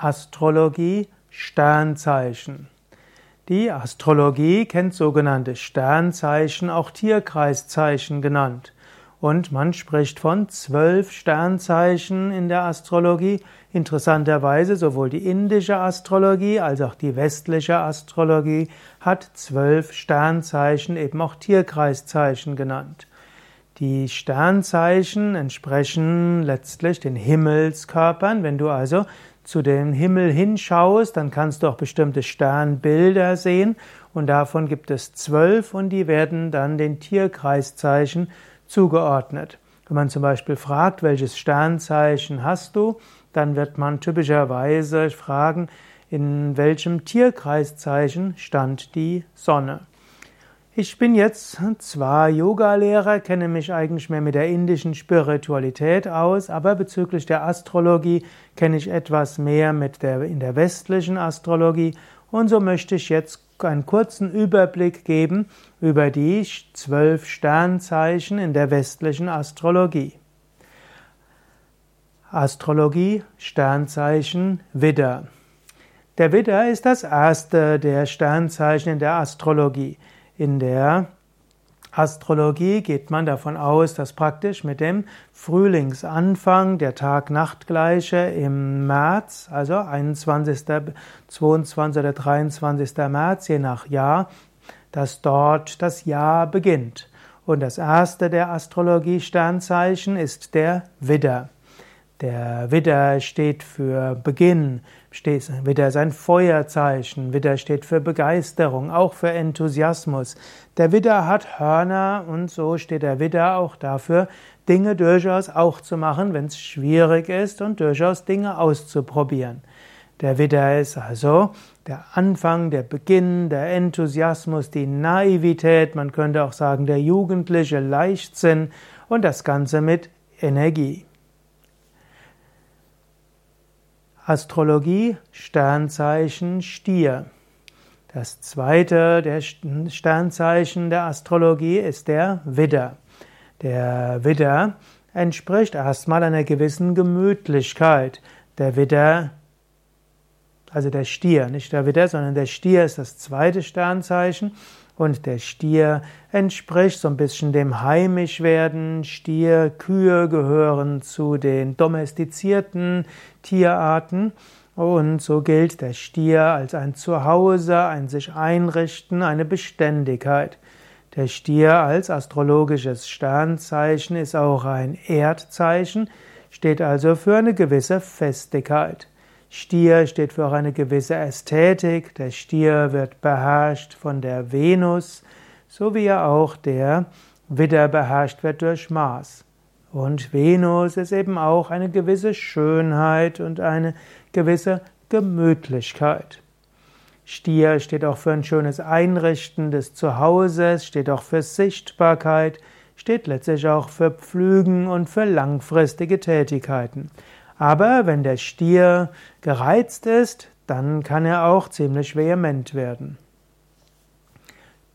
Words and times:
Astrologie 0.00 1.08
Sternzeichen. 1.28 2.68
Die 3.48 3.72
Astrologie 3.72 4.64
kennt 4.64 4.94
sogenannte 4.94 5.56
Sternzeichen, 5.56 6.70
auch 6.70 6.92
Tierkreiszeichen 6.92 8.22
genannt. 8.22 8.72
Und 9.20 9.50
man 9.50 9.72
spricht 9.72 10.20
von 10.20 10.48
zwölf 10.50 11.10
Sternzeichen 11.10 12.30
in 12.30 12.48
der 12.48 12.62
Astrologie. 12.62 13.40
Interessanterweise 13.72 14.76
sowohl 14.76 15.10
die 15.10 15.26
indische 15.26 15.78
Astrologie 15.78 16.60
als 16.60 16.80
auch 16.80 16.94
die 16.94 17.16
westliche 17.16 17.78
Astrologie 17.78 18.68
hat 19.00 19.28
zwölf 19.34 19.92
Sternzeichen, 19.92 20.96
eben 20.96 21.20
auch 21.20 21.34
Tierkreiszeichen 21.34 22.54
genannt. 22.54 23.08
Die 23.80 24.08
Sternzeichen 24.08 25.34
entsprechen 25.36 26.42
letztlich 26.42 26.98
den 27.00 27.14
Himmelskörpern. 27.14 28.44
Wenn 28.44 28.58
du 28.58 28.70
also 28.70 29.06
zu 29.48 29.62
dem 29.62 29.94
Himmel 29.94 30.30
hinschaust, 30.30 31.16
dann 31.16 31.30
kannst 31.30 31.62
du 31.62 31.68
auch 31.68 31.78
bestimmte 31.78 32.22
Sternbilder 32.22 33.34
sehen 33.38 33.76
und 34.12 34.26
davon 34.26 34.68
gibt 34.68 34.90
es 34.90 35.14
zwölf 35.14 35.72
und 35.72 35.88
die 35.88 36.06
werden 36.06 36.50
dann 36.50 36.76
den 36.76 37.00
Tierkreiszeichen 37.00 38.28
zugeordnet. 38.66 39.58
Wenn 39.86 39.94
man 39.94 40.10
zum 40.10 40.20
Beispiel 40.20 40.56
fragt, 40.56 41.02
welches 41.02 41.38
Sternzeichen 41.38 42.42
hast 42.42 42.76
du, 42.76 42.98
dann 43.32 43.56
wird 43.56 43.78
man 43.78 44.00
typischerweise 44.00 45.08
fragen, 45.08 45.68
in 46.10 46.58
welchem 46.58 47.06
Tierkreiszeichen 47.06 48.34
stand 48.36 48.94
die 48.96 49.24
Sonne. 49.32 49.80
Ich 50.80 50.96
bin 50.96 51.16
jetzt 51.16 51.58
zwar 51.80 52.28
Yogalehrer, 52.28 53.18
kenne 53.18 53.48
mich 53.48 53.72
eigentlich 53.72 54.10
mehr 54.10 54.20
mit 54.20 54.36
der 54.36 54.46
indischen 54.46 54.94
Spiritualität 54.94 56.06
aus, 56.06 56.50
aber 56.50 56.76
bezüglich 56.76 57.26
der 57.26 57.42
Astrologie 57.42 58.24
kenne 58.54 58.76
ich 58.76 58.86
etwas 58.86 59.38
mehr 59.38 59.72
mit 59.72 60.04
der, 60.04 60.22
in 60.22 60.38
der 60.38 60.54
westlichen 60.54 61.18
Astrologie 61.18 61.96
und 62.30 62.46
so 62.46 62.60
möchte 62.60 62.94
ich 62.94 63.08
jetzt 63.08 63.40
einen 63.58 63.86
kurzen 63.86 64.30
Überblick 64.30 65.04
geben 65.04 65.46
über 65.80 66.12
die 66.12 66.46
zwölf 66.74 67.26
Sternzeichen 67.26 68.38
in 68.38 68.52
der 68.52 68.70
westlichen 68.70 69.28
Astrologie. 69.28 70.12
Astrologie, 72.30 73.24
Sternzeichen 73.36 74.60
Widder. 74.72 75.26
Der 76.18 76.30
Widder 76.30 76.70
ist 76.70 76.86
das 76.86 77.02
erste 77.02 77.80
der 77.80 78.06
Sternzeichen 78.06 78.92
in 78.92 78.98
der 79.00 79.14
Astrologie. 79.14 79.98
In 80.38 80.60
der 80.60 81.08
Astrologie 81.90 82.80
geht 82.80 83.10
man 83.10 83.26
davon 83.26 83.56
aus, 83.56 83.94
dass 83.94 84.12
praktisch 84.12 84.62
mit 84.62 84.78
dem 84.78 85.02
Frühlingsanfang 85.32 86.78
der 86.78 86.94
Tag-Nacht-Gleiche 86.94 88.18
im 88.18 88.86
März, 88.86 89.48
also 89.50 89.78
21., 89.78 90.64
22. 91.26 91.98
oder 91.98 92.12
23. 92.12 92.96
März, 93.08 93.48
je 93.48 93.58
nach 93.58 93.88
Jahr, 93.88 94.30
dass 94.92 95.22
dort 95.22 95.82
das 95.82 96.04
Jahr 96.04 96.46
beginnt. 96.46 97.10
Und 97.44 97.58
das 97.58 97.76
erste 97.76 98.30
der 98.30 98.50
Astrologie-Sternzeichen 98.50 100.16
ist 100.16 100.54
der 100.54 100.84
Widder. 101.00 101.48
Der 102.20 102.72
Widder 102.72 103.20
steht 103.20 103.62
für 103.62 104.16
Beginn, 104.16 104.80
Widder 105.22 105.86
ist 105.86 105.96
ein 105.96 106.10
Feuerzeichen, 106.10 107.32
Widder 107.32 107.56
steht 107.56 107.84
für 107.84 108.00
Begeisterung, 108.00 108.90
auch 108.90 109.12
für 109.14 109.30
Enthusiasmus. 109.30 110.34
Der 110.78 110.90
Widder 110.90 111.28
hat 111.28 111.60
Hörner 111.60 112.24
und 112.26 112.50
so 112.50 112.76
steht 112.76 113.04
der 113.04 113.20
Widder 113.20 113.56
auch 113.58 113.76
dafür, 113.76 114.26
Dinge 114.68 114.96
durchaus 114.96 115.48
auch 115.48 115.80
zu 115.80 115.96
machen, 115.96 116.34
wenn 116.34 116.46
es 116.46 116.58
schwierig 116.58 117.28
ist 117.28 117.62
und 117.62 117.78
durchaus 117.78 118.24
Dinge 118.24 118.58
auszuprobieren. 118.58 119.62
Der 120.20 120.38
Widder 120.38 120.80
ist 120.80 120.98
also 120.98 121.50
der 121.86 122.04
Anfang, 122.14 122.72
der 122.72 122.82
Beginn, 122.82 123.48
der 123.48 123.70
Enthusiasmus, 123.76 124.72
die 124.72 124.88
Naivität, 124.88 125.94
man 125.94 126.10
könnte 126.10 126.42
auch 126.42 126.52
sagen 126.52 126.84
der 126.86 127.00
jugendliche 127.00 127.78
Leichtsinn 127.78 128.72
und 129.08 129.22
das 129.22 129.44
Ganze 129.44 129.80
mit 129.80 130.10
Energie. 130.40 131.07
Astrologie 134.28 135.16
Sternzeichen 135.32 136.60
Stier. 136.60 137.30
Das 138.12 138.42
zweite 138.42 139.22
der 139.22 139.40
Sternzeichen 139.40 140.90
der 140.90 141.04
Astrologie 141.04 141.78
ist 141.78 142.08
der 142.08 142.42
Widder. 142.44 142.98
Der 143.62 144.22
Widder 144.24 144.74
entspricht 145.14 145.74
erstmal 145.74 146.22
einer 146.22 146.44
gewissen 146.44 146.94
Gemütlichkeit. 146.94 148.20
Der 148.58 148.76
Widder, 148.76 149.30
also 150.70 150.90
der 150.90 151.04
Stier, 151.04 151.48
nicht 151.48 151.72
der 151.72 151.86
Widder, 151.86 152.06
sondern 152.06 152.34
der 152.34 152.44
Stier 152.44 152.84
ist 152.84 152.98
das 152.98 153.16
zweite 153.16 153.62
Sternzeichen 153.62 154.52
und 154.98 155.26
der 155.26 155.38
Stier 155.38 156.02
entspricht 156.32 156.98
so 156.98 157.08
ein 157.08 157.16
bisschen 157.16 157.52
dem 157.52 157.82
Heimischwerden. 157.82 159.04
Stier, 159.04 159.70
Kühe 159.70 160.28
gehören 160.28 161.02
zu 161.02 161.36
den 161.36 161.76
domestizierten 161.76 163.06
Tierarten. 163.42 164.32
Und 164.74 165.22
so 165.22 165.42
gilt 165.42 165.80
der 165.80 165.92
Stier 165.92 166.42
als 166.42 166.74
ein 166.74 166.94
Zuhause, 166.94 167.78
ein 167.78 168.08
sich 168.08 168.34
einrichten, 168.34 169.22
eine 169.22 169.44
Beständigkeit. 169.44 170.58
Der 171.14 171.28
Stier 171.28 171.74
als 171.74 172.10
astrologisches 172.10 173.08
Sternzeichen 173.08 174.16
ist 174.16 174.34
auch 174.34 174.64
ein 174.64 174.98
Erdzeichen, 175.06 176.10
steht 176.50 176.80
also 176.80 177.14
für 177.14 177.36
eine 177.36 177.54
gewisse 177.54 178.00
Festigkeit. 178.00 179.08
Stier 179.50 180.06
steht 180.06 180.34
für 180.34 180.52
eine 180.52 180.72
gewisse 180.72 181.14
Ästhetik. 181.14 182.14
Der 182.16 182.30
Stier 182.30 182.92
wird 182.92 183.20
beherrscht 183.20 183.94
von 183.94 184.20
der 184.20 184.52
Venus, 184.52 185.22
so 185.68 185.94
wie 185.94 186.06
er 186.06 186.26
auch 186.26 186.56
der 186.56 187.06
Widder 187.48 187.88
beherrscht 187.88 188.42
wird 188.42 188.60
durch 188.60 188.90
Mars. 188.90 189.44
Und 189.90 190.34
Venus 190.34 190.98
ist 190.98 191.12
eben 191.12 191.38
auch 191.38 191.70
eine 191.70 191.88
gewisse 191.88 192.34
Schönheit 192.34 193.40
und 193.40 193.58
eine 193.58 193.94
gewisse 194.32 194.82
Gemütlichkeit. 195.08 196.42
Stier 197.24 197.80
steht 197.80 198.04
auch 198.04 198.18
für 198.18 198.32
ein 198.32 198.44
schönes 198.44 198.80
Einrichten 198.80 199.70
des 199.70 199.94
Zuhauses, 199.94 200.86
steht 200.86 201.08
auch 201.08 201.22
für 201.22 201.40
Sichtbarkeit, 201.40 202.58
steht 202.96 203.26
letztlich 203.26 203.66
auch 203.66 203.88
für 203.88 204.10
Pflügen 204.10 204.88
und 204.88 205.08
für 205.08 205.24
langfristige 205.24 206.20
Tätigkeiten. 206.20 207.10
Aber 207.58 208.06
wenn 208.06 208.22
der 208.22 208.36
Stier 208.36 209.10
gereizt 209.40 210.06
ist, 210.06 210.48
dann 210.66 211.02
kann 211.02 211.26
er 211.26 211.46
auch 211.46 211.68
ziemlich 211.68 212.14
vehement 212.14 212.74
werden. 212.74 213.18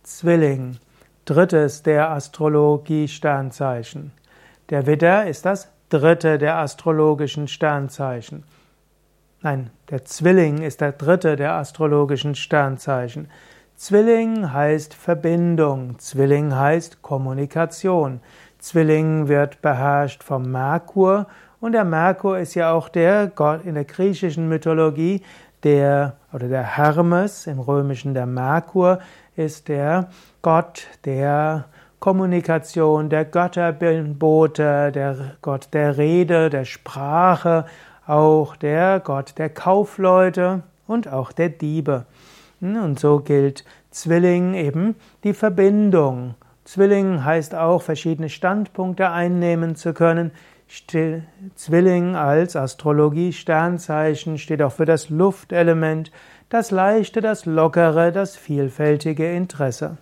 Zwilling, 0.03 0.77
drittes 1.25 1.83
der 1.83 2.11
Astrologie-Sternzeichen. 2.11 4.11
Der 4.69 4.85
Widder 4.85 5.27
ist 5.27 5.45
das 5.45 5.69
dritte 5.89 6.37
der 6.37 6.57
astrologischen 6.57 7.47
Sternzeichen. 7.47 8.43
Nein, 9.41 9.69
der 9.89 10.05
Zwilling 10.05 10.61
ist 10.61 10.81
der 10.81 10.93
dritte 10.93 11.35
der 11.35 11.53
astrologischen 11.53 12.33
Sternzeichen. 12.33 13.29
Zwilling 13.75 14.53
heißt 14.53 14.93
Verbindung, 14.93 15.99
Zwilling 15.99 16.55
heißt 16.55 17.01
Kommunikation. 17.01 18.21
Zwilling 18.59 19.27
wird 19.27 19.61
beherrscht 19.61 20.23
vom 20.23 20.49
Merkur 20.49 21.27
und 21.63 21.71
der 21.71 21.85
Merkur 21.85 22.39
ist 22.39 22.55
ja 22.55 22.73
auch 22.73 22.89
der 22.89 23.27
Gott 23.27 23.63
in 23.63 23.75
der 23.75 23.85
griechischen 23.85 24.49
Mythologie, 24.49 25.21
der 25.63 26.17
oder 26.33 26.49
der 26.49 26.75
Hermes, 26.75 27.47
im 27.47 27.61
römischen 27.61 28.13
der 28.13 28.25
Merkur, 28.25 28.99
ist 29.37 29.69
der 29.69 30.09
Gott 30.41 30.87
der 31.05 31.63
Kommunikation, 32.01 33.07
der 33.07 33.23
Götterbote, 33.23 34.91
der 34.91 35.37
Gott 35.41 35.69
der 35.71 35.97
Rede, 35.97 36.49
der 36.49 36.65
Sprache, 36.65 37.63
auch 38.05 38.57
der 38.57 38.99
Gott 38.99 39.35
der 39.37 39.47
Kaufleute 39.47 40.63
und 40.85 41.07
auch 41.07 41.31
der 41.31 41.47
Diebe. 41.47 42.05
Und 42.59 42.99
so 42.99 43.21
gilt 43.21 43.63
Zwilling 43.89 44.53
eben 44.53 44.95
die 45.23 45.33
Verbindung. 45.33 46.35
Zwilling 46.65 47.23
heißt 47.23 47.55
auch, 47.55 47.81
verschiedene 47.81 48.27
Standpunkte 48.27 49.09
einnehmen 49.09 49.77
zu 49.77 49.93
können. 49.93 50.31
Zwilling 51.55 52.15
als 52.15 52.55
Astrologie-Sternzeichen 52.55 54.39
steht 54.39 54.61
auch 54.61 54.71
für 54.71 54.85
das 54.85 55.09
Luftelement, 55.09 56.11
das 56.49 56.71
leichte, 56.71 57.21
das 57.21 57.45
lockere, 57.45 58.11
das 58.11 58.35
vielfältige 58.35 59.31
Interesse. 59.31 59.97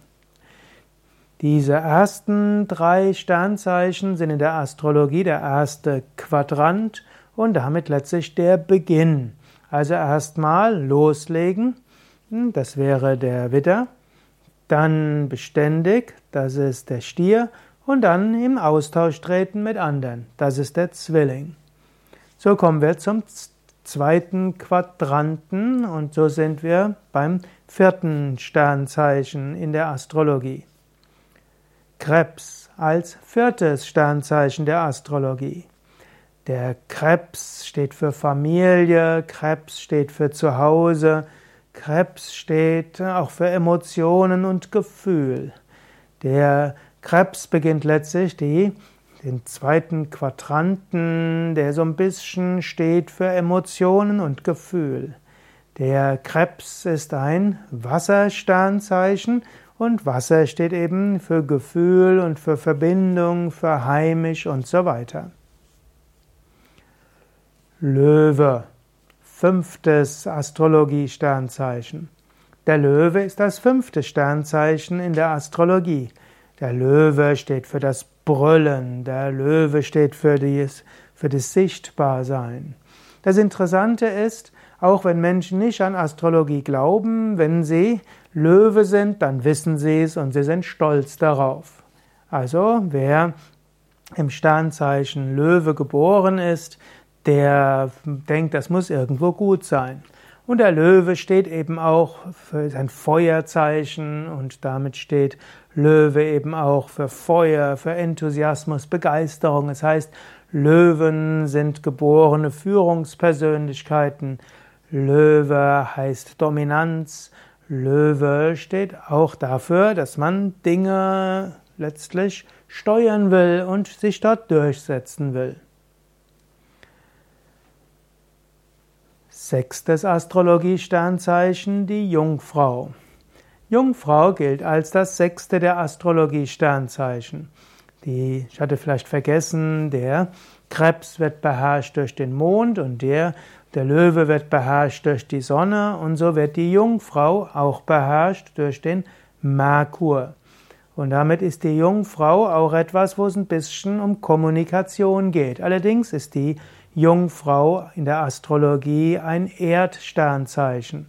Diese 1.42 1.74
ersten 1.74 2.68
drei 2.68 3.14
Sternzeichen 3.14 4.16
sind 4.16 4.30
in 4.30 4.40
der 4.40 4.54
Astrologie 4.54 5.24
der 5.24 5.42
erste 5.42 6.04
Quadrant 6.16 7.04
und 7.36 7.54
damit 7.54 7.90
letztlich 7.90 8.36
der 8.36 8.58
Beginn. 8.58 9.34
Also 9.70 9.96
erstmal 9.96 10.82
loslegen, 10.82 11.76
das 12.30 12.78
wäre 12.78 13.18
der 13.18 13.52
Widder, 13.52 13.88
dann 14.68 15.28
beständig, 15.28 16.14
das 16.32 16.56
ist 16.56 16.90
der 16.90 17.02
Stier 17.02 17.50
und 17.86 18.02
dann 18.02 18.42
im 18.42 18.58
Austausch 18.58 19.22
treten 19.22 19.64
mit 19.64 19.78
anderen. 19.78 20.28
Das 20.38 20.58
ist 20.58 20.78
der 20.78 20.92
Zwilling. 20.92 21.56
So 22.38 22.56
kommen 22.56 22.82
wir 22.82 22.98
zum 22.98 23.24
zweiten 23.84 24.58
Quadranten 24.58 25.86
und 25.86 26.14
so 26.14 26.30
sind 26.30 26.64
wir 26.64 26.96
beim 27.12 27.42
vierten 27.68 28.38
Sternzeichen 28.38 29.56
in 29.56 29.74
der 29.74 29.88
Astrologie. 29.88 30.66
Krebs 32.00 32.70
als 32.78 33.18
viertes 33.24 33.86
Sternzeichen 33.86 34.66
der 34.66 34.80
Astrologie. 34.80 35.66
Der 36.48 36.76
Krebs 36.88 37.68
steht 37.68 37.94
für 37.94 38.12
Familie, 38.12 39.24
Krebs 39.28 39.80
steht 39.80 40.12
für 40.12 40.32
Zuhause, 40.32 41.28
Krebs 41.74 42.34
steht 42.34 43.00
auch 43.00 43.30
für 43.30 43.48
Emotionen 43.48 44.46
und 44.46 44.72
Gefühl. 44.72 45.54
Der 46.24 46.76
Krebs 47.02 47.48
beginnt 47.48 47.84
letztlich 47.84 48.38
die, 48.38 48.74
den 49.24 49.46
zweiten 49.46 50.10
Quadranten, 50.10 51.54
der 51.56 51.74
so 51.74 51.82
ein 51.82 51.96
bisschen 51.96 52.62
steht 52.62 53.12
für 53.12 53.28
Emotionen 53.28 54.20
und 54.20 54.44
Gefühl. 54.44 55.16
Der 55.78 56.18
Krebs 56.18 56.86
ist 56.86 57.14
ein 57.14 57.60
Wassersternzeichen 57.72 59.44
und 59.78 60.06
Wasser 60.06 60.46
steht 60.46 60.74
eben 60.74 61.20
für 61.20 61.44
Gefühl 61.44 62.20
und 62.20 62.40
für 62.40 62.58
Verbindung, 62.58 63.52
für 63.52 63.86
heimisch 63.86 64.46
und 64.46 64.68
so 64.68 64.86
weiter. 64.86 65.32
Löwe, 67.80 68.66
fünftes 69.22 70.28
Astrologie-Sternzeichen. 70.28 72.10
Der 72.68 72.78
Löwe 72.78 73.24
ist 73.24 73.40
das 73.40 73.58
fünfte 73.58 74.04
Sternzeichen 74.04 75.00
in 75.00 75.14
der 75.14 75.30
Astrologie. 75.30 76.10
Der 76.62 76.74
Löwe 76.74 77.36
steht 77.36 77.66
für 77.66 77.80
das 77.80 78.06
Brüllen, 78.24 79.04
der 79.04 79.32
Löwe 79.32 79.82
steht 79.82 80.14
für, 80.14 80.36
dies, 80.36 80.84
für 81.16 81.28
das 81.28 81.54
Sichtbarsein. 81.54 82.76
Das 83.24 83.38
Interessante 83.38 84.06
ist, 84.06 84.54
auch 84.80 85.04
wenn 85.04 85.20
Menschen 85.20 85.58
nicht 85.58 85.82
an 85.82 85.96
Astrologie 85.96 86.62
glauben, 86.62 87.40
wenn 87.40 87.64
sie 87.64 88.00
Löwe 88.34 88.86
sind, 88.86 89.24
dann 89.24 89.44
wissen 89.44 89.80
sie 89.80 90.04
es 90.04 90.18
und 90.18 90.34
sie 90.34 90.44
sind 90.44 90.64
stolz 90.64 91.18
darauf. 91.18 91.82
Also 92.30 92.84
wer 92.90 93.34
im 94.16 94.30
Sternzeichen 94.30 95.36
Löwe 95.36 95.74
geboren 95.74 96.38
ist, 96.38 96.78
der 97.26 97.90
denkt, 98.06 98.54
das 98.54 98.70
muss 98.70 98.92
irgendwo 98.92 99.32
gut 99.32 99.64
sein. 99.64 100.04
Und 100.52 100.58
der 100.58 100.74
Löwe 100.74 101.16
steht 101.16 101.48
eben 101.48 101.80
auch 101.80 102.18
für 102.34 102.70
sein 102.70 102.90
Feuerzeichen 102.90 104.28
und 104.28 104.66
damit 104.66 104.98
steht 104.98 105.38
Löwe 105.76 106.26
eben 106.26 106.54
auch 106.54 106.90
für 106.90 107.08
Feuer, 107.08 107.78
für 107.78 107.94
Enthusiasmus, 107.94 108.86
Begeisterung. 108.86 109.70
Es 109.70 109.82
heißt, 109.82 110.12
Löwen 110.52 111.48
sind 111.48 111.84
geborene 111.84 112.52
Führungspersönlichkeiten. 112.52 114.40
Löwe 114.90 115.96
heißt 115.96 116.42
Dominanz. 116.42 117.32
Löwe 117.70 118.58
steht 118.58 118.94
auch 119.08 119.36
dafür, 119.36 119.94
dass 119.94 120.18
man 120.18 120.56
Dinge 120.66 121.56
letztlich 121.78 122.46
steuern 122.68 123.32
will 123.32 123.66
und 123.70 123.88
sich 123.88 124.20
dort 124.20 124.52
durchsetzen 124.52 125.34
will. 125.34 125.62
Sechstes 129.52 130.06
Astrologie-Sternzeichen, 130.06 131.86
die 131.86 132.10
Jungfrau. 132.10 132.92
Jungfrau 133.68 134.32
gilt 134.32 134.64
als 134.64 134.92
das 134.92 135.18
sechste 135.18 135.60
der 135.60 135.78
Astrologie-Sternzeichen. 135.78 137.50
Die, 138.06 138.46
ich 138.50 138.62
hatte 138.62 138.78
vielleicht 138.78 139.10
vergessen, 139.10 139.90
der 139.90 140.30
Krebs 140.70 141.20
wird 141.20 141.42
beherrscht 141.42 141.98
durch 141.98 142.16
den 142.16 142.32
Mond 142.32 142.80
und 142.80 143.02
der, 143.02 143.36
der 143.74 143.84
Löwe 143.84 144.30
wird 144.30 144.50
beherrscht 144.50 145.06
durch 145.06 145.28
die 145.28 145.42
Sonne 145.42 145.98
und 145.98 146.16
so 146.16 146.38
wird 146.38 146.56
die 146.56 146.72
Jungfrau 146.72 147.50
auch 147.54 147.82
beherrscht 147.82 148.58
durch 148.58 148.80
den 148.80 149.04
Merkur. 149.42 150.36
Und 150.96 151.10
damit 151.10 151.42
ist 151.42 151.66
die 151.66 151.76
Jungfrau 151.76 152.48
auch 152.48 152.72
etwas, 152.72 153.18
wo 153.18 153.26
es 153.26 153.36
ein 153.36 153.48
bisschen 153.48 154.00
um 154.00 154.22
Kommunikation 154.22 155.32
geht. 155.32 155.60
Allerdings 155.60 156.14
ist 156.14 156.36
die 156.36 156.56
Jungfrau 156.94 157.90
in 157.96 158.04
der 158.04 158.18
Astrologie 158.18 159.18
ein 159.18 159.48
Erdsternzeichen. 159.48 161.08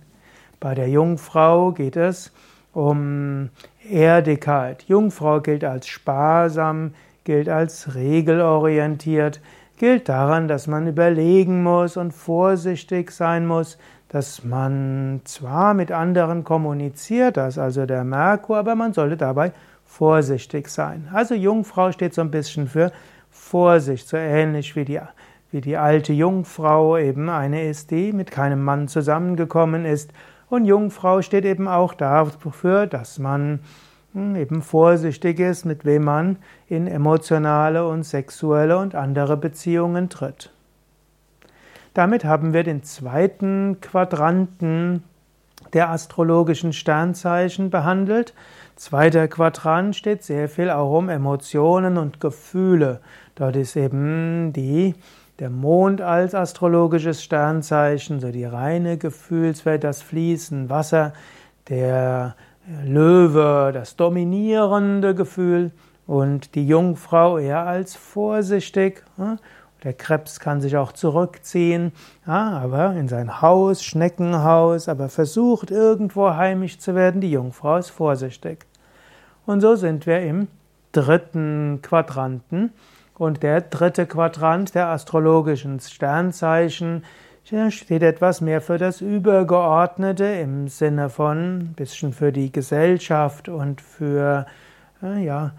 Bei 0.60 0.76
der 0.76 0.88
Jungfrau 0.88 1.72
geht 1.72 1.96
es 1.96 2.32
um 2.72 3.50
Erdigkeit. 3.90 4.84
Jungfrau 4.86 5.40
gilt 5.40 5.64
als 5.64 5.88
sparsam, 5.88 6.94
gilt 7.24 7.48
als 7.48 7.96
regelorientiert, 7.96 9.40
gilt 9.76 10.08
daran, 10.08 10.46
dass 10.46 10.68
man 10.68 10.86
überlegen 10.86 11.64
muss 11.64 11.96
und 11.96 12.12
vorsichtig 12.12 13.10
sein 13.10 13.44
muss, 13.44 13.76
dass 14.08 14.44
man 14.44 15.22
zwar 15.24 15.74
mit 15.74 15.90
anderen 15.90 16.44
kommuniziert, 16.44 17.36
das 17.36 17.58
also 17.58 17.86
der 17.86 18.04
Merkur, 18.04 18.58
aber 18.58 18.76
man 18.76 18.92
sollte 18.92 19.16
dabei 19.16 19.52
vorsichtig 19.84 20.68
sein. 20.68 21.08
Also 21.12 21.34
Jungfrau 21.34 21.90
steht 21.90 22.14
so 22.14 22.20
ein 22.20 22.30
bisschen 22.30 22.68
für 22.68 22.92
Vorsicht, 23.30 24.06
so 24.06 24.16
ähnlich 24.16 24.76
wie 24.76 24.84
die 24.84 25.00
wie 25.52 25.60
die 25.60 25.76
alte 25.76 26.12
Jungfrau 26.12 26.96
eben 26.96 27.28
eine 27.28 27.68
ist, 27.68 27.90
die 27.90 28.12
mit 28.12 28.30
keinem 28.30 28.64
Mann 28.64 28.88
zusammengekommen 28.88 29.84
ist. 29.84 30.12
Und 30.48 30.64
Jungfrau 30.64 31.22
steht 31.22 31.44
eben 31.44 31.68
auch 31.68 31.94
dafür, 31.94 32.86
dass 32.86 33.18
man 33.18 33.60
hm, 34.14 34.34
eben 34.34 34.62
vorsichtig 34.62 35.38
ist, 35.38 35.64
mit 35.64 35.84
wem 35.84 36.04
man 36.04 36.36
in 36.68 36.86
emotionale 36.86 37.86
und 37.86 38.02
sexuelle 38.04 38.78
und 38.78 38.94
andere 38.94 39.36
Beziehungen 39.36 40.08
tritt. 40.08 40.50
Damit 41.94 42.24
haben 42.24 42.54
wir 42.54 42.64
den 42.64 42.82
zweiten 42.82 43.78
Quadranten 43.82 45.04
der 45.74 45.90
astrologischen 45.90 46.72
Sternzeichen 46.72 47.70
behandelt. 47.70 48.34
Zweiter 48.76 49.28
Quadrant 49.28 49.94
steht 49.94 50.22
sehr 50.24 50.48
viel 50.48 50.70
auch 50.70 50.96
um 50.96 51.08
Emotionen 51.10 51.98
und 51.98 52.20
Gefühle. 52.20 53.00
Dort 53.34 53.56
ist 53.56 53.76
eben 53.76 54.52
die 54.52 54.94
der 55.42 55.50
Mond 55.50 56.00
als 56.00 56.36
astrologisches 56.36 57.20
Sternzeichen, 57.20 58.20
so 58.20 58.30
die 58.30 58.44
reine 58.44 58.96
Gefühlswelt, 58.96 59.82
das 59.82 60.00
Fließen, 60.00 60.70
Wasser, 60.70 61.14
der 61.68 62.36
Löwe, 62.84 63.72
das 63.74 63.96
dominierende 63.96 65.16
Gefühl 65.16 65.72
und 66.06 66.54
die 66.54 66.64
Jungfrau 66.64 67.38
eher 67.38 67.66
als 67.66 67.96
vorsichtig. 67.96 69.02
Der 69.82 69.94
Krebs 69.94 70.38
kann 70.38 70.60
sich 70.60 70.76
auch 70.76 70.92
zurückziehen, 70.92 71.90
aber 72.24 72.92
in 72.92 73.08
sein 73.08 73.42
Haus, 73.42 73.82
Schneckenhaus, 73.82 74.88
aber 74.88 75.08
versucht 75.08 75.72
irgendwo 75.72 76.30
heimisch 76.34 76.78
zu 76.78 76.94
werden. 76.94 77.20
Die 77.20 77.32
Jungfrau 77.32 77.78
ist 77.78 77.90
vorsichtig. 77.90 78.64
Und 79.44 79.60
so 79.60 79.74
sind 79.74 80.06
wir 80.06 80.20
im 80.20 80.46
dritten 80.92 81.80
Quadranten. 81.82 82.70
Und 83.14 83.42
der 83.42 83.60
dritte 83.60 84.06
Quadrant 84.06 84.74
der 84.74 84.88
astrologischen 84.88 85.80
Sternzeichen 85.80 87.04
steht 87.70 88.02
etwas 88.02 88.40
mehr 88.40 88.60
für 88.60 88.78
das 88.78 89.00
Übergeordnete 89.00 90.24
im 90.24 90.68
Sinne 90.68 91.10
von 91.10 91.58
ein 91.58 91.74
bisschen 91.74 92.12
für 92.12 92.32
die 92.32 92.52
Gesellschaft 92.52 93.48
und 93.48 93.80
für 93.80 94.46
äh, 95.02 95.24
ja, 95.24 95.52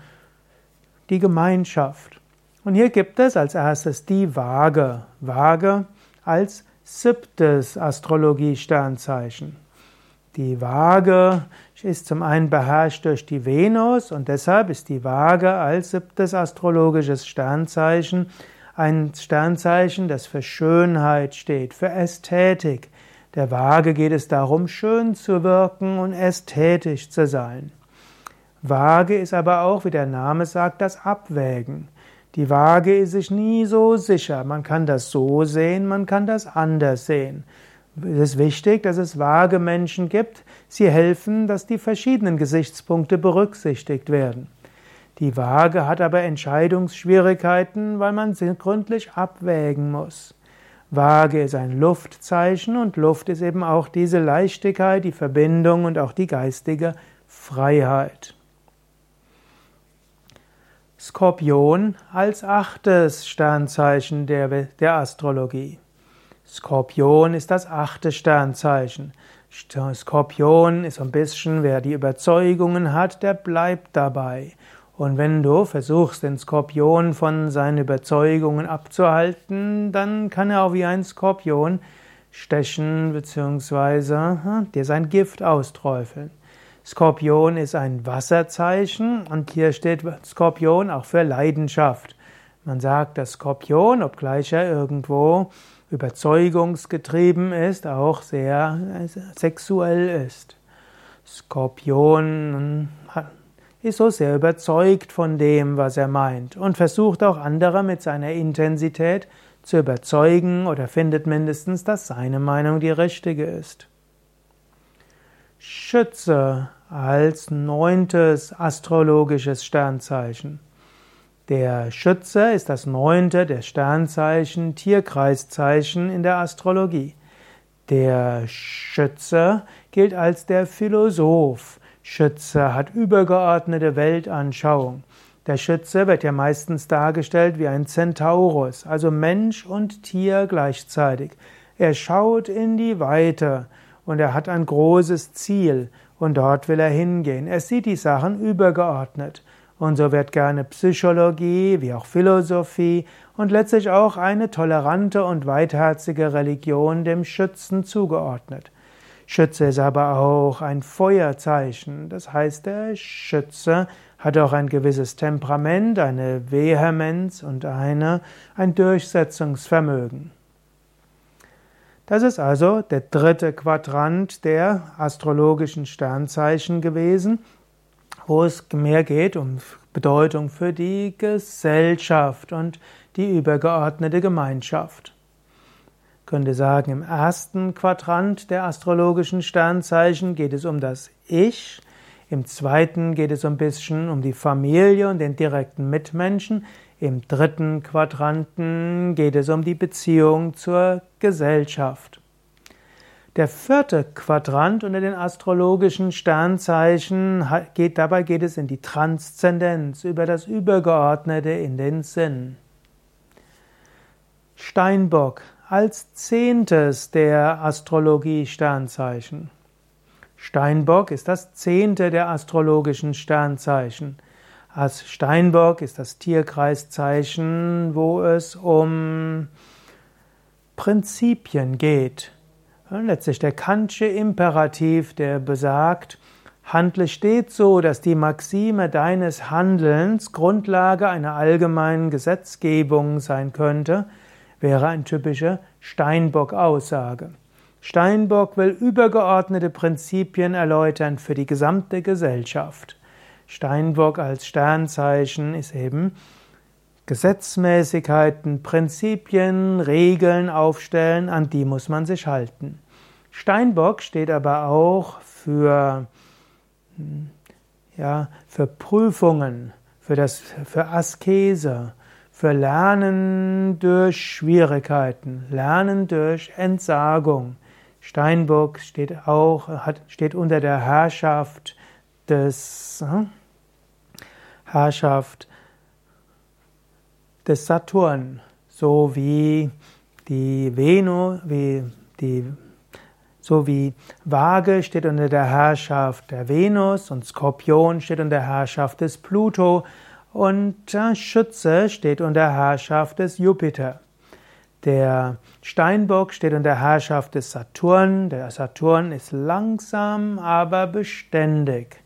die 1.09 1.19
Gemeinschaft. 1.19 2.19
Und 2.63 2.75
hier 2.75 2.89
gibt 2.89 3.19
es 3.19 3.35
als 3.35 3.55
erstes 3.55 4.05
die 4.05 4.35
Waage. 4.35 5.03
Waage 5.19 5.85
als 6.23 6.63
siebtes 6.83 7.77
Astrologie-Sternzeichen. 7.77 9.62
Die 10.35 10.61
Waage 10.61 11.43
ist 11.83 12.07
zum 12.07 12.23
einen 12.23 12.49
beherrscht 12.49 13.05
durch 13.05 13.25
die 13.25 13.45
Venus 13.45 14.11
und 14.11 14.27
deshalb 14.27 14.71
ist 14.71 14.89
die 14.89 15.03
Waage 15.03 15.53
als 15.53 15.91
siebtes 15.91 16.33
astrologisches 16.33 17.27
Sternzeichen 17.27 18.27
ein 18.75 19.11
Sternzeichen, 19.15 20.07
das 20.07 20.25
für 20.25 20.41
Schönheit 20.41 21.35
steht, 21.35 21.73
für 21.73 21.89
Ästhetik. 21.89 22.89
Der 23.35 23.51
Waage 23.51 23.93
geht 23.93 24.11
es 24.11 24.27
darum, 24.27 24.67
schön 24.67 25.15
zu 25.15 25.43
wirken 25.43 25.99
und 25.99 26.13
ästhetisch 26.13 27.09
zu 27.09 27.27
sein. 27.27 27.71
Waage 28.61 29.17
ist 29.19 29.33
aber 29.33 29.61
auch, 29.61 29.85
wie 29.85 29.91
der 29.91 30.05
Name 30.05 30.45
sagt, 30.45 30.81
das 30.81 31.05
Abwägen. 31.05 31.89
Die 32.35 32.49
Waage 32.49 32.97
ist 32.97 33.11
sich 33.11 33.29
nie 33.29 33.65
so 33.65 33.97
sicher. 33.97 34.43
Man 34.43 34.63
kann 34.63 34.87
das 34.87 35.11
so 35.11 35.43
sehen, 35.43 35.85
man 35.85 36.07
kann 36.07 36.25
das 36.25 36.47
anders 36.47 37.05
sehen. 37.05 37.43
Es 38.01 38.31
ist 38.31 38.37
wichtig, 38.37 38.83
dass 38.83 38.97
es 38.97 39.19
vage 39.19 39.59
Menschen 39.59 40.09
gibt. 40.09 40.43
Sie 40.67 40.89
helfen, 40.89 41.45
dass 41.45 41.67
die 41.67 41.77
verschiedenen 41.77 42.37
Gesichtspunkte 42.37 43.17
berücksichtigt 43.17 44.09
werden. 44.09 44.47
Die 45.19 45.37
Waage 45.37 45.85
hat 45.85 46.01
aber 46.01 46.21
Entscheidungsschwierigkeiten, 46.21 47.99
weil 47.99 48.11
man 48.11 48.33
sie 48.33 48.55
gründlich 48.55 49.11
abwägen 49.11 49.91
muss. 49.91 50.33
Waage 50.89 51.43
ist 51.43 51.55
ein 51.55 51.79
Luftzeichen 51.79 52.77
und 52.77 52.97
Luft 52.97 53.29
ist 53.29 53.41
eben 53.41 53.63
auch 53.63 53.87
diese 53.87 54.19
Leichtigkeit, 54.19 55.03
die 55.03 55.11
Verbindung 55.11 55.85
und 55.85 55.99
auch 55.99 56.13
die 56.13 56.27
geistige 56.27 56.93
Freiheit. 57.27 58.35
Skorpion 60.99 61.95
als 62.11 62.43
achtes 62.43 63.27
Sternzeichen 63.27 64.25
der, 64.25 64.47
der 64.47 64.93
Astrologie. 64.95 65.77
Skorpion 66.45 67.33
ist 67.33 67.51
das 67.51 67.65
achte 67.67 68.11
Sternzeichen. 68.11 69.13
Skorpion 69.93 70.83
ist 70.83 70.99
ein 70.99 71.11
bisschen, 71.11 71.63
wer 71.63 71.79
die 71.79 71.93
Überzeugungen 71.93 72.91
hat, 72.91 73.23
der 73.23 73.33
bleibt 73.33 73.95
dabei. 73.95 74.53
Und 74.97 75.17
wenn 75.17 75.41
du 75.41 75.65
versuchst, 75.65 76.23
den 76.23 76.37
Skorpion 76.37 77.13
von 77.13 77.49
seinen 77.49 77.79
Überzeugungen 77.79 78.67
abzuhalten, 78.67 79.91
dann 79.91 80.29
kann 80.29 80.51
er 80.51 80.63
auch 80.63 80.73
wie 80.73 80.85
ein 80.85 81.03
Skorpion 81.03 81.79
stechen 82.29 83.13
bzw. 83.13 84.65
Dir 84.73 84.85
sein 84.85 85.09
Gift 85.09 85.41
austräufeln. 85.41 86.29
Skorpion 86.85 87.57
ist 87.57 87.75
ein 87.75 88.05
Wasserzeichen 88.05 89.25
und 89.27 89.51
hier 89.51 89.71
steht 89.71 90.03
Skorpion 90.25 90.89
auch 90.89 91.05
für 91.05 91.23
Leidenschaft. 91.23 92.15
Man 92.65 92.79
sagt, 92.79 93.17
dass 93.17 93.33
Skorpion, 93.33 94.03
obgleich 94.03 94.53
er 94.53 94.69
irgendwo 94.69 95.51
überzeugungsgetrieben 95.93 97.53
ist, 97.53 97.85
auch 97.87 98.23
sehr 98.23 99.07
sexuell 99.37 100.25
ist. 100.25 100.57
Skorpion 101.25 102.89
ist 103.83 103.97
so 103.97 104.09
sehr 104.09 104.35
überzeugt 104.35 105.11
von 105.11 105.37
dem, 105.37 105.77
was 105.77 105.95
er 105.95 106.07
meint 106.07 106.57
und 106.57 106.77
versucht 106.77 107.23
auch 107.23 107.37
andere 107.37 107.83
mit 107.83 108.01
seiner 108.01 108.31
Intensität 108.31 109.27
zu 109.61 109.77
überzeugen 109.77 110.67
oder 110.67 110.87
findet 110.87 111.27
mindestens, 111.27 111.83
dass 111.83 112.07
seine 112.07 112.39
Meinung 112.39 112.79
die 112.79 112.89
richtige 112.91 113.45
ist. 113.45 113.87
Schütze 115.59 116.69
als 116.89 117.49
neuntes 117.51 118.51
astrologisches 118.51 119.63
Sternzeichen. 119.63 120.59
Der 121.49 121.91
Schütze 121.91 122.53
ist 122.53 122.69
das 122.69 122.85
neunte 122.85 123.45
der 123.45 123.61
Sternzeichen, 123.61 124.75
Tierkreiszeichen 124.75 126.09
in 126.09 126.23
der 126.23 126.37
Astrologie. 126.37 127.15
Der 127.89 128.47
Schütze 128.47 129.63
gilt 129.91 130.13
als 130.13 130.45
der 130.45 130.65
Philosoph. 130.65 131.81
Schütze 132.01 132.73
hat 132.73 132.95
übergeordnete 132.95 133.97
Weltanschauung. 133.97 135.03
Der 135.45 135.57
Schütze 135.57 136.07
wird 136.07 136.23
ja 136.23 136.31
meistens 136.31 136.87
dargestellt 136.87 137.59
wie 137.59 137.67
ein 137.67 137.87
Centaurus, 137.87 138.87
also 138.87 139.11
Mensch 139.11 139.65
und 139.65 140.01
Tier 140.01 140.47
gleichzeitig. 140.47 141.33
Er 141.77 141.93
schaut 141.93 142.47
in 142.47 142.77
die 142.77 143.01
Weite 143.01 143.65
und 144.05 144.21
er 144.21 144.33
hat 144.33 144.47
ein 144.47 144.65
großes 144.65 145.33
Ziel 145.33 145.89
und 146.19 146.35
dort 146.35 146.69
will 146.69 146.79
er 146.79 146.89
hingehen. 146.89 147.47
Er 147.47 147.59
sieht 147.59 147.85
die 147.85 147.97
Sachen 147.97 148.39
übergeordnet. 148.39 149.43
Und 149.79 149.95
so 149.95 150.11
wird 150.11 150.31
gerne 150.31 150.63
Psychologie 150.63 151.81
wie 151.81 151.93
auch 151.93 152.05
Philosophie 152.05 153.05
und 153.35 153.51
letztlich 153.51 153.89
auch 153.89 154.17
eine 154.17 154.51
tolerante 154.51 155.25
und 155.25 155.45
weitherzige 155.45 156.33
Religion 156.33 157.03
dem 157.03 157.25
Schützen 157.25 157.83
zugeordnet. 157.83 158.71
Schütze 159.25 159.65
ist 159.65 159.79
aber 159.79 160.17
auch 160.17 160.61
ein 160.61 160.83
Feuerzeichen. 160.83 162.09
Das 162.09 162.31
heißt, 162.31 162.65
der 162.65 162.95
Schütze 162.95 163.87
hat 164.19 164.37
auch 164.37 164.53
ein 164.53 164.69
gewisses 164.69 165.15
Temperament, 165.15 165.99
eine 165.99 166.51
Vehemenz 166.51 167.43
und 167.43 167.65
eine, 167.65 168.21
ein 168.55 168.75
Durchsetzungsvermögen. 168.75 170.31
Das 172.05 172.21
ist 172.21 172.37
also 172.37 172.81
der 172.81 173.01
dritte 173.01 173.53
Quadrant 173.53 174.43
der 174.43 174.91
astrologischen 174.97 175.85
Sternzeichen 175.85 176.81
gewesen, 176.81 177.39
wo 178.27 178.43
es 178.43 178.65
mehr 178.73 179.03
geht 179.03 179.35
um 179.35 179.57
Bedeutung 179.93 180.49
für 180.49 180.73
die 180.73 181.13
Gesellschaft 181.17 182.51
und 182.51 182.79
die 183.15 183.37
übergeordnete 183.37 184.21
Gemeinschaft. 184.21 185.13
Ich 186.21 186.25
könnte 186.25 186.53
sagen, 186.53 186.91
im 186.91 187.03
ersten 187.03 187.75
Quadrant 187.75 188.49
der 188.49 188.63
astrologischen 188.63 189.41
Sternzeichen 189.41 190.35
geht 190.35 190.53
es 190.53 190.65
um 190.65 190.79
das 190.79 191.11
Ich, 191.27 191.81
im 192.29 192.45
zweiten 192.45 193.13
geht 193.13 193.31
es 193.31 193.45
ein 193.45 193.57
bisschen 193.57 194.09
um 194.09 194.23
die 194.23 194.33
Familie 194.33 195.09
und 195.09 195.19
den 195.19 195.35
direkten 195.35 195.91
Mitmenschen, 195.91 196.65
im 196.99 197.21
dritten 197.27 197.83
Quadranten 197.83 199.13
geht 199.13 199.35
es 199.35 199.49
um 199.49 199.63
die 199.63 199.75
Beziehung 199.75 200.55
zur 200.55 201.01
Gesellschaft. 201.19 202.22
Der 203.35 203.47
vierte 203.47 204.03
Quadrant 204.03 204.83
unter 204.83 205.01
den 205.01 205.15
astrologischen 205.15 206.11
Sternzeichen 206.11 207.43
geht, 207.73 207.97
dabei 207.97 208.21
geht 208.21 208.43
es 208.43 208.57
in 208.57 208.67
die 208.67 208.79
Transzendenz, 208.79 210.03
über 210.03 210.27
das 210.27 210.45
Übergeordnete 210.45 211.49
in 211.49 211.77
den 211.77 212.03
Sinn. 212.03 212.57
Steinbock 214.55 215.41
als 215.67 216.13
zehntes 216.13 217.09
der 217.09 217.63
Astrologie 217.63 218.45
Sternzeichen. 218.45 219.49
Steinbock 220.35 221.09
ist 221.09 221.27
das 221.27 221.53
zehnte 221.55 222.11
der 222.11 222.29
astrologischen 222.29 223.15
Sternzeichen. 223.15 224.17
Als 224.71 225.07
Steinbock 225.07 225.81
ist 225.81 225.97
das 225.97 226.19
Tierkreiszeichen, 226.19 227.95
wo 227.95 228.21
es 228.21 228.55
um 228.55 229.47
Prinzipien 230.75 231.79
geht. 231.79 232.31
Letztlich 232.89 233.39
der 233.39 233.51
Kantsche 233.51 234.05
Imperativ, 234.05 235.13
der 235.13 235.39
besagt, 235.39 236.19
handle 236.63 237.07
stets 237.07 237.57
so, 237.57 237.81
dass 237.81 238.01
die 238.01 238.15
Maxime 238.15 238.89
deines 238.89 239.49
Handelns 239.49 240.31
Grundlage 240.31 241.09
einer 241.09 241.33
allgemeinen 241.33 242.09
Gesetzgebung 242.09 243.19
sein 243.19 243.53
könnte, 243.53 244.05
wäre 244.59 244.87
eine 244.87 245.03
typische 245.03 245.59
Steinbock-Aussage. 245.79 247.31
Steinbock 247.81 248.55
will 248.55 248.69
übergeordnete 248.69 249.69
Prinzipien 249.69 250.53
erläutern 250.53 251.17
für 251.17 251.33
die 251.33 251.45
gesamte 251.45 252.01
Gesellschaft. 252.01 252.97
Steinbock 253.45 254.19
als 254.19 254.47
Sternzeichen 254.47 255.53
ist 255.53 255.75
eben 255.75 256.15
Gesetzmäßigkeiten, 257.05 258.63
Prinzipien, 258.63 259.81
Regeln 259.81 260.49
aufstellen, 260.49 261.29
an 261.29 261.49
die 261.49 261.65
muss 261.65 261.89
man 261.89 262.05
sich 262.05 262.27
halten. 262.27 262.79
Steinbock 263.29 264.01
steht 264.01 264.29
aber 264.31 264.67
auch 264.67 265.19
für, 265.21 266.07
ja, 267.97 268.29
für 268.47 268.67
Prüfungen, 268.67 269.73
für, 269.99 270.15
das, 270.15 270.41
für 270.65 270.87
Askese, 270.87 271.93
für 272.31 272.53
Lernen 272.53 273.79
durch 273.79 274.17
Schwierigkeiten, 274.17 275.45
Lernen 275.49 276.07
durch 276.07 276.53
Entsagung. 276.55 277.57
Steinbock 277.99 278.79
steht 278.79 279.27
auch, 279.27 279.67
hat, 279.67 280.01
steht 280.07 280.35
unter 280.35 280.61
der 280.61 280.79
Herrschaft 280.79 281.75
des, 282.29 283.03
hm? 283.05 283.29
Herrschaft 284.65 285.47
des 287.47 287.65
Saturn, 287.65 288.41
so 288.67 289.15
wie 289.15 289.69
die 290.27 290.75
Venus, 290.75 291.41
wie 291.45 291.83
die 292.19 292.45
so 293.41 293.67
wie 293.67 293.93
Waage 294.23 294.83
steht 294.83 295.05
unter 295.05 295.27
der 295.27 295.43
Herrschaft 295.43 296.31
der 296.31 296.47
Venus 296.47 297.11
und 297.11 297.25
Skorpion 297.25 297.99
steht 297.99 298.21
unter 298.21 298.37
der 298.37 298.47
Herrschaft 298.47 299.01
des 299.01 299.17
Pluto 299.17 299.83
und 300.31 300.75
Schütze 301.15 301.89
steht 301.89 302.21
unter 302.21 302.33
der 302.33 302.53
Herrschaft 302.53 303.19
des 303.19 303.37
Jupiter. 303.37 303.99
Der 304.85 305.37
Steinbock 305.61 306.33
steht 306.33 306.53
unter 306.53 306.69
der 306.69 306.79
Herrschaft 306.79 307.35
des 307.35 307.51
Saturn. 307.51 308.29
Der 308.29 308.49
Saturn 308.49 309.11
ist 309.11 309.31
langsam, 309.31 310.39
aber 310.39 310.87
beständig. 310.87 311.97